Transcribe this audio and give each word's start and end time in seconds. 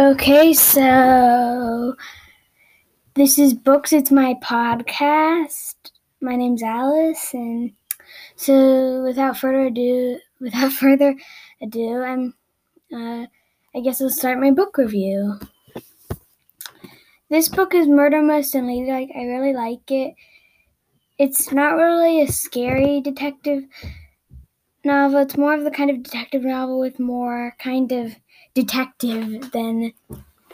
Okay, 0.00 0.52
so 0.54 1.96
this 3.14 3.36
is 3.36 3.52
Books, 3.52 3.92
it's 3.92 4.12
my 4.12 4.34
podcast. 4.34 5.74
My 6.20 6.36
name's 6.36 6.62
Alice, 6.62 7.34
and 7.34 7.72
so 8.36 9.02
without 9.02 9.36
further 9.36 9.66
ado, 9.66 10.20
without 10.40 10.70
further 10.70 11.16
ado, 11.60 12.00
I'm, 12.00 12.34
uh, 12.94 13.26
I 13.74 13.80
guess 13.82 14.00
I'll 14.00 14.08
start 14.08 14.38
my 14.38 14.52
book 14.52 14.78
review. 14.78 15.40
This 17.28 17.48
book 17.48 17.74
is 17.74 17.88
Murder 17.88 18.22
Most 18.22 18.54
Unladylike. 18.54 19.10
I 19.16 19.24
really 19.24 19.52
like 19.52 19.90
it. 19.90 20.14
It's 21.18 21.50
not 21.50 21.74
really 21.74 22.22
a 22.22 22.30
scary 22.30 23.00
detective 23.00 23.64
novel. 24.84 25.22
It's 25.22 25.36
more 25.36 25.54
of 25.54 25.64
the 25.64 25.72
kind 25.72 25.90
of 25.90 26.04
detective 26.04 26.44
novel 26.44 26.78
with 26.78 27.00
more 27.00 27.56
kind 27.58 27.90
of 27.90 28.14
detective 28.58 29.52
than 29.52 29.92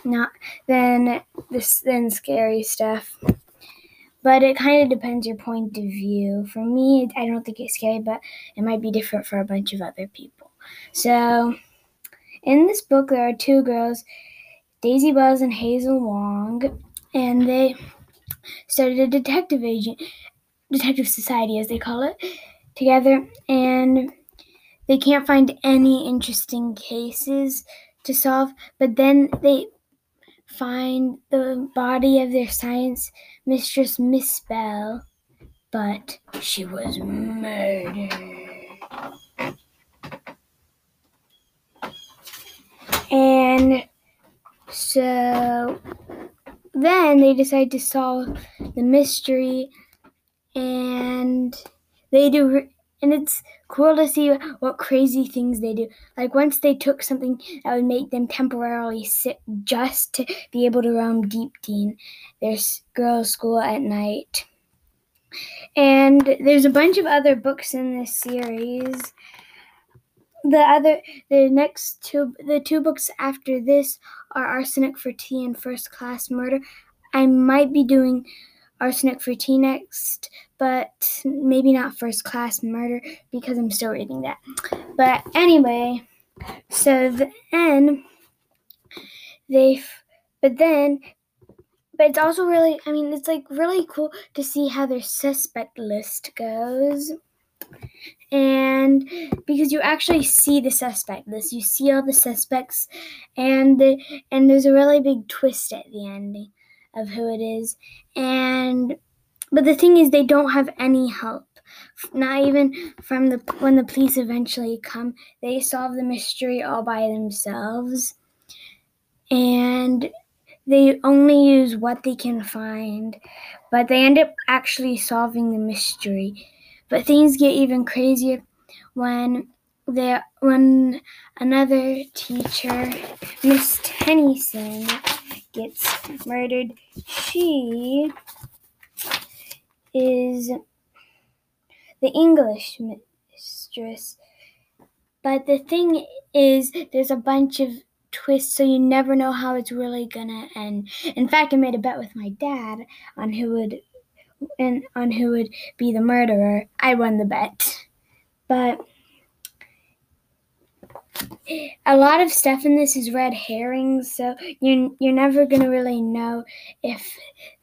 not 0.04 0.30
than 0.68 1.22
this 1.50 1.80
than 1.80 2.10
scary 2.10 2.62
stuff. 2.62 3.18
But 4.22 4.42
it 4.42 4.58
kind 4.58 4.82
of 4.82 4.90
depends 4.90 5.26
your 5.26 5.36
point 5.36 5.76
of 5.78 5.84
view. 5.84 6.46
For 6.52 6.64
me, 6.64 7.08
I 7.16 7.26
don't 7.26 7.44
think 7.44 7.60
it's 7.60 7.74
scary, 7.74 8.00
but 8.00 8.20
it 8.56 8.62
might 8.62 8.82
be 8.82 8.90
different 8.90 9.26
for 9.26 9.38
a 9.38 9.44
bunch 9.44 9.72
of 9.72 9.80
other 9.80 10.06
people. 10.08 10.50
So, 10.92 11.54
in 12.42 12.66
this 12.66 12.82
book, 12.82 13.08
there 13.08 13.28
are 13.28 13.34
two 13.34 13.62
girls, 13.62 14.04
Daisy 14.82 15.12
Buzz 15.12 15.40
and 15.40 15.52
Hazel 15.52 16.00
Wong, 16.00 16.82
and 17.14 17.48
they 17.48 17.74
started 18.68 18.98
a 18.98 19.06
detective 19.06 19.64
agent, 19.64 20.02
detective 20.70 21.08
society, 21.08 21.58
as 21.58 21.68
they 21.68 21.78
call 21.78 22.02
it, 22.02 22.16
together, 22.76 23.26
and 23.48 24.10
they 24.88 24.98
can't 24.98 25.26
find 25.26 25.58
any 25.62 26.06
interesting 26.08 26.74
cases 26.74 27.64
to 28.04 28.14
solve, 28.14 28.50
but 28.78 28.96
then 28.96 29.30
they 29.42 29.66
find 30.46 31.18
the 31.30 31.68
body 31.74 32.20
of 32.22 32.32
their 32.32 32.48
science 32.48 33.10
mistress, 33.46 33.98
Miss 33.98 34.40
Bell, 34.48 35.04
but 35.72 36.18
she 36.40 36.64
was 36.64 36.98
murdered. 36.98 38.12
And 43.10 43.88
so 44.70 45.80
then 46.74 47.20
they 47.20 47.34
decide 47.34 47.70
to 47.72 47.80
solve 47.80 48.38
the 48.74 48.82
mystery 48.82 49.70
and 50.54 51.54
they 52.10 52.30
do 52.30 52.68
and 53.04 53.12
it's 53.12 53.42
cool 53.68 53.94
to 53.96 54.08
see 54.08 54.30
what 54.60 54.78
crazy 54.78 55.26
things 55.26 55.60
they 55.60 55.74
do. 55.74 55.88
Like 56.16 56.34
once 56.34 56.58
they 56.58 56.74
took 56.74 57.02
something 57.02 57.38
that 57.62 57.76
would 57.76 57.84
make 57.84 58.10
them 58.10 58.26
temporarily 58.26 59.04
sick 59.04 59.38
just 59.62 60.14
to 60.14 60.24
be 60.50 60.64
able 60.64 60.80
to 60.80 60.90
roam 60.90 61.28
Deepdean, 61.28 61.98
their 62.40 62.56
girls' 62.94 63.30
school 63.30 63.60
at 63.60 63.82
night. 63.82 64.46
And 65.76 66.38
there's 66.40 66.64
a 66.64 66.70
bunch 66.70 66.96
of 66.96 67.04
other 67.04 67.36
books 67.36 67.74
in 67.74 67.98
this 67.98 68.16
series. 68.16 69.12
The 70.44 70.60
other, 70.60 71.02
the 71.28 71.50
next 71.50 72.02
two, 72.02 72.34
the 72.46 72.60
two 72.60 72.80
books 72.80 73.10
after 73.18 73.60
this 73.60 73.98
are 74.32 74.46
Arsenic 74.46 74.98
for 74.98 75.12
Tea 75.12 75.44
and 75.44 75.58
First 75.58 75.90
Class 75.90 76.30
Murder. 76.30 76.60
I 77.12 77.26
might 77.26 77.70
be 77.70 77.84
doing 77.84 78.24
Arsenic 78.80 79.20
for 79.20 79.34
Tea 79.34 79.58
next, 79.58 80.30
but 80.58 81.20
maybe 81.24 81.72
not 81.72 81.98
First 81.98 82.24
Class 82.24 82.62
Murder 82.62 83.00
because 83.30 83.58
I'm 83.58 83.70
still 83.70 83.90
reading 83.90 84.22
that. 84.22 84.38
But 84.96 85.24
anyway, 85.34 86.06
so 86.70 87.16
then 87.52 88.04
they, 89.48 89.82
but 90.42 90.56
then, 90.58 91.00
but 91.96 92.08
it's 92.08 92.18
also 92.18 92.44
really, 92.44 92.78
I 92.86 92.92
mean, 92.92 93.12
it's 93.12 93.28
like 93.28 93.44
really 93.50 93.86
cool 93.86 94.12
to 94.34 94.42
see 94.42 94.68
how 94.68 94.86
their 94.86 95.02
suspect 95.02 95.78
list 95.78 96.30
goes. 96.34 97.12
And 98.32 99.08
because 99.46 99.70
you 99.70 99.80
actually 99.80 100.24
see 100.24 100.60
the 100.60 100.70
suspect 100.70 101.28
list, 101.28 101.52
you 101.52 101.62
see 101.62 101.92
all 101.92 102.04
the 102.04 102.12
suspects, 102.12 102.88
and 103.36 103.80
the, 103.80 103.96
and 104.32 104.50
there's 104.50 104.66
a 104.66 104.72
really 104.72 105.00
big 105.00 105.28
twist 105.28 105.72
at 105.72 105.84
the 105.92 106.06
ending 106.08 106.50
of 106.96 107.08
who 107.08 107.32
it 107.32 107.42
is. 107.42 107.76
And 108.16 108.96
but 109.52 109.64
the 109.64 109.76
thing 109.76 109.96
is 109.96 110.10
they 110.10 110.24
don't 110.24 110.50
have 110.50 110.68
any 110.78 111.08
help. 111.08 111.46
Not 112.12 112.46
even 112.46 112.94
from 113.02 113.28
the 113.28 113.38
when 113.60 113.76
the 113.76 113.84
police 113.84 114.16
eventually 114.16 114.80
come, 114.82 115.14
they 115.42 115.60
solve 115.60 115.94
the 115.94 116.02
mystery 116.02 116.62
all 116.62 116.82
by 116.82 117.02
themselves. 117.02 118.14
And 119.30 120.10
they 120.66 120.98
only 121.04 121.46
use 121.46 121.76
what 121.76 122.02
they 122.02 122.14
can 122.14 122.42
find, 122.42 123.16
but 123.70 123.88
they 123.88 124.04
end 124.04 124.18
up 124.18 124.34
actually 124.48 124.96
solving 124.96 125.52
the 125.52 125.58
mystery. 125.58 126.46
But 126.88 127.06
things 127.06 127.36
get 127.36 127.52
even 127.52 127.84
crazier 127.84 128.42
when 128.94 129.48
there 129.86 130.24
when 130.40 131.00
another 131.38 132.02
teacher, 132.14 132.92
Miss 133.42 133.80
Tennyson, 133.82 134.86
gets 135.54 136.26
murdered. 136.26 136.74
She 137.06 138.12
is 139.94 140.50
the 142.00 142.08
English 142.08 142.78
mistress. 142.80 144.16
But 145.22 145.46
the 145.46 145.58
thing 145.58 146.04
is, 146.34 146.72
there's 146.92 147.10
a 147.10 147.16
bunch 147.16 147.60
of 147.60 147.70
twists, 148.10 148.54
so 148.54 148.62
you 148.62 148.78
never 148.78 149.16
know 149.16 149.32
how 149.32 149.54
it's 149.54 149.72
really 149.72 150.06
gonna 150.06 150.48
end. 150.54 150.90
In 151.16 151.28
fact, 151.28 151.54
I 151.54 151.56
made 151.56 151.74
a 151.74 151.78
bet 151.78 151.98
with 151.98 152.14
my 152.14 152.28
dad 152.28 152.80
on 153.16 153.32
who 153.32 153.52
would 153.52 153.80
and 154.58 154.84
on 154.94 155.10
who 155.10 155.30
would 155.30 155.48
be 155.78 155.92
the 155.92 156.00
murderer. 156.00 156.66
I 156.80 156.94
won 156.94 157.16
the 157.16 157.24
bet, 157.24 157.86
but 158.48 158.78
a 161.86 161.96
lot 161.96 162.20
of 162.20 162.30
stuff 162.30 162.64
in 162.64 162.76
this 162.76 162.96
is 162.96 163.12
red 163.12 163.34
herrings, 163.34 164.14
so 164.14 164.34
you're 164.60 164.90
you're 164.98 165.12
never 165.12 165.46
gonna 165.46 165.70
really 165.70 166.00
know 166.00 166.44
if 166.82 167.06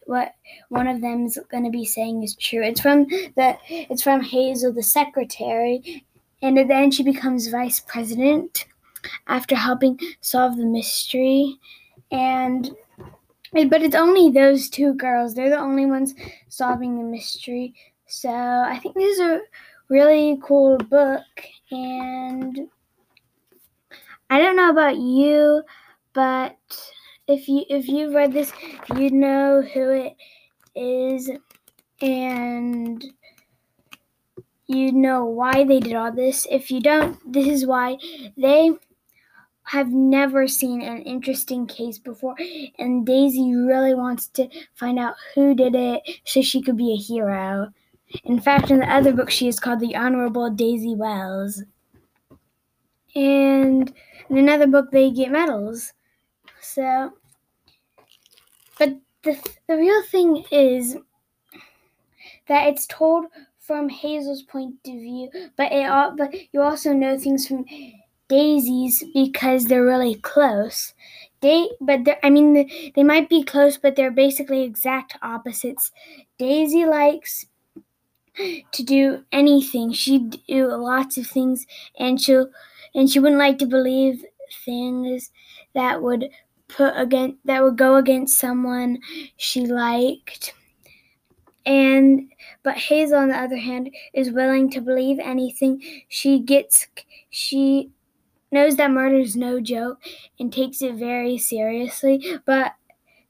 what 0.06 0.36
one 0.70 0.88
of 0.88 1.02
them 1.02 1.26
is 1.26 1.40
gonna 1.52 1.70
be 1.70 1.86
saying 1.86 2.24
is 2.24 2.36
true. 2.36 2.64
It's 2.64 2.82
from 2.82 3.06
the 3.36 3.58
it's 3.68 4.04
from 4.04 4.22
Hazel, 4.22 4.74
the 4.74 4.84
secretary, 4.84 6.06
and 6.42 6.58
then 6.70 6.92
she 6.92 7.04
becomes 7.04 7.48
vice 7.48 7.80
president 7.80 8.66
after 9.28 9.56
helping 9.56 10.00
solve 10.22 10.58
the 10.58 10.66
mystery, 10.66 11.58
and 12.12 12.72
but 13.54 13.82
it's 13.82 13.96
only 13.96 14.30
those 14.32 14.70
two 14.70 14.94
girls. 14.94 15.34
They're 15.34 15.50
the 15.50 15.58
only 15.58 15.86
ones 15.86 16.14
solving 16.48 16.98
the 16.98 17.04
mystery. 17.04 17.74
So 18.08 18.30
I 18.30 18.80
think 18.82 18.96
this 18.96 19.18
is 19.18 19.20
a 19.20 19.42
really 19.90 20.40
cool 20.44 20.78
book 20.78 21.24
and 21.72 22.70
I 24.32 24.40
don't 24.40 24.56
know 24.56 24.70
about 24.70 24.96
you, 24.96 25.62
but 26.14 26.58
if 27.28 27.50
you 27.50 27.66
if 27.70 27.90
you've 27.90 28.14
read 28.14 28.32
this, 28.32 28.54
you 28.96 29.12
know 29.12 29.62
who 29.62 29.90
it 29.90 30.16
is 30.74 31.30
and 32.00 33.04
you 34.68 34.94
know 34.94 35.26
why 35.26 35.66
they 35.66 35.82
did 35.82 35.96
all 35.96 36.14
this. 36.14 36.48
If 36.50 36.72
you 36.72 36.80
don't, 36.80 37.20
this 37.30 37.46
is 37.46 37.66
why 37.66 37.98
they 38.38 38.72
have 39.64 39.90
never 39.90 40.48
seen 40.48 40.82
an 40.82 41.02
interesting 41.02 41.68
case 41.68 41.98
before, 41.98 42.36
and 42.80 43.06
Daisy 43.06 43.54
really 43.54 43.96
wants 43.96 44.28
to 44.30 44.48
find 44.76 44.98
out 44.98 45.16
who 45.36 45.54
did 45.54 45.76
it 45.76 46.04
so 46.24 46.42
she 46.42 46.62
could 46.62 46.78
be 46.78 46.94
a 46.94 46.96
hero. 46.96 47.74
In 48.24 48.40
fact, 48.40 48.72
in 48.72 48.80
the 48.80 48.90
other 48.90 49.12
book, 49.12 49.30
she 49.30 49.50
is 49.50 49.60
called 49.60 49.82
the 49.82 49.98
Honorable 49.98 50.50
Daisy 50.50 50.96
Wells. 50.96 51.64
And 53.14 53.94
in 54.32 54.38
another 54.38 54.66
book, 54.66 54.92
they 54.92 55.12
get 55.12 55.30
medals. 55.30 55.92
So, 56.62 57.12
but 58.80 58.98
the, 59.24 59.38
the 59.68 59.76
real 59.76 60.02
thing 60.04 60.46
is 60.50 60.96
that 62.48 62.68
it's 62.68 62.88
told 62.88 63.26
from 63.60 63.90
Hazel's 63.90 64.42
point 64.42 64.76
of 64.86 64.94
view, 64.94 65.30
but 65.58 65.72
it 65.74 65.90
all, 65.90 66.16
but 66.16 66.34
you 66.54 66.62
also 66.62 66.94
know 66.94 67.18
things 67.20 67.46
from 67.46 67.66
Daisy's 68.30 69.04
because 69.14 69.66
they're 69.66 69.86
really 69.86 70.16
close. 70.16 70.94
They, 71.42 71.70
but 71.82 72.00
I 72.24 72.30
mean, 72.30 72.94
they 72.96 73.04
might 73.04 73.28
be 73.28 73.44
close, 73.44 73.78
but 73.78 73.98
they're 73.98 74.12
basically 74.12 74.62
exact 74.62 75.18
opposites. 75.22 75.92
Daisy 76.38 76.86
likes 76.86 77.48
to 78.72 78.84
do 78.84 79.26
anything. 79.34 79.92
She 79.92 80.20
do 80.48 80.68
lots 80.68 81.18
of 81.18 81.28
things, 81.28 81.68
and 82.00 82.22
she'll 82.22 82.50
and 82.94 83.10
she 83.10 83.20
wouldn't 83.20 83.40
like 83.40 83.58
to 83.60 83.66
believe 83.66 84.26
things 84.66 85.32
that 85.74 86.02
would 86.02 86.30
put 86.68 86.94
against 86.96 87.38
that 87.46 87.64
would 87.64 87.78
go 87.78 87.96
against 87.96 88.38
someone 88.38 89.00
she 89.38 89.66
liked. 89.66 90.54
And 91.66 92.32
but 92.64 92.78
Hazel 92.78 93.20
on 93.20 93.30
the 93.30 93.38
other 93.38 93.58
hand 93.58 93.92
is 94.14 94.32
willing 94.32 94.70
to 94.72 94.82
believe 94.82 95.20
anything. 95.20 95.82
She 96.08 96.40
gets 96.40 96.88
she 97.30 97.92
knows 98.52 98.76
that 98.76 98.92
murder 98.92 99.18
is 99.20 99.36
no 99.36 99.60
joke 99.60 100.02
and 100.40 100.52
takes 100.52 100.82
it 100.82 100.96
very 100.96 101.38
seriously. 101.38 102.40
But 102.46 102.74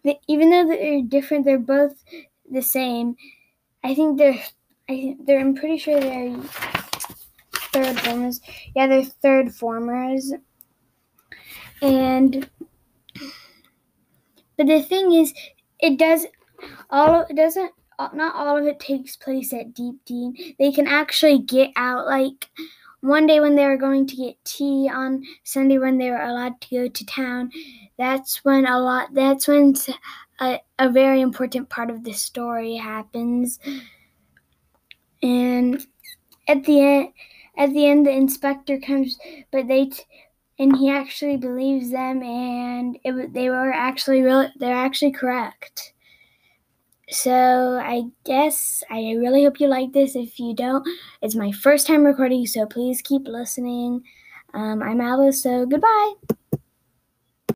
the, 0.04 0.18
even 0.28 0.50
though 0.50 0.68
they're 0.68 1.02
different, 1.02 1.46
they're 1.46 1.60
both 1.60 2.04
the 2.50 2.62
same. 2.62 3.16
I 3.84 3.94
think 3.96 4.18
they're. 4.18 4.42
I 4.90 5.16
they're. 5.26 5.40
I'm 5.40 5.56
pretty 5.56 5.78
sure 5.78 6.00
they're 6.00 6.36
third 7.74 8.00
formers. 8.00 8.42
Yeah, 8.76 8.88
they're 8.88 9.04
third 9.04 9.54
formers. 9.54 10.34
And 11.82 12.50
but 14.58 14.68
the 14.68 14.82
thing 14.82 15.14
is, 15.14 15.34
it 15.80 15.98
does 15.98 16.26
all. 16.90 17.26
It 17.30 17.36
doesn't. 17.36 17.72
Not 18.14 18.36
all 18.36 18.58
of 18.58 18.66
it 18.66 18.80
takes 18.80 19.16
place 19.16 19.54
at 19.54 19.74
Deepdean. 19.74 20.56
They 20.58 20.72
can 20.72 20.88
actually 20.88 21.40
get 21.40 21.70
out 21.76 22.08
like 22.08 22.50
one 23.02 23.26
day 23.26 23.40
when 23.40 23.56
they 23.56 23.66
were 23.66 23.78
going 23.78 24.08
to 24.08 24.16
get 24.16 24.44
tea 24.46 24.90
on 24.92 25.24
Sunday 25.44 25.78
when 25.78 25.98
they 25.98 26.10
were 26.12 26.22
allowed 26.22 26.62
to 26.62 26.70
go 26.70 26.88
to 26.88 27.06
town, 27.06 27.52
that's 27.98 28.46
when 28.46 28.66
a 28.66 28.80
lot 28.80 29.14
that's 29.14 29.48
when 29.48 29.74
a, 30.40 30.60
a 30.80 30.90
very 30.90 31.22
important 31.22 31.70
part 31.70 31.90
of 31.90 32.04
the 32.04 32.14
story 32.14 32.76
happens. 32.76 33.60
And 35.24 35.86
at 36.48 36.64
the 36.64 36.80
end 36.80 37.14
at 37.58 37.72
the 37.74 37.86
end 37.88 38.06
the 38.06 38.12
inspector 38.12 38.80
comes 38.80 39.18
but 39.52 39.68
they 39.68 39.86
t- 39.86 40.04
and 40.60 40.78
he 40.78 40.90
actually 40.90 41.38
believes 41.38 41.92
them 41.92 42.22
and 42.24 42.98
it, 43.04 43.34
they 43.34 43.50
were 43.50 43.72
actually 43.72 44.22
really 44.22 44.48
they're 44.60 44.76
actually 44.76 45.12
correct. 45.12 45.94
So 47.10 47.78
I 47.84 48.04
guess 48.26 48.84
I 48.90 49.14
really 49.20 49.44
hope 49.44 49.60
you 49.60 49.68
like 49.68 49.92
this. 49.92 50.16
If 50.16 50.40
you 50.40 50.56
don't, 50.56 50.88
it's 51.22 51.36
my 51.36 51.52
first 51.52 51.86
time 51.88 52.04
recording, 52.04 52.46
so 52.46 52.66
please 52.66 53.02
keep 53.02 53.28
listening. 53.28 54.04
Um, 54.54 54.82
I'm 54.82 55.02
Alice, 55.02 55.44
so 55.44 55.66
goodbye. 55.66 56.14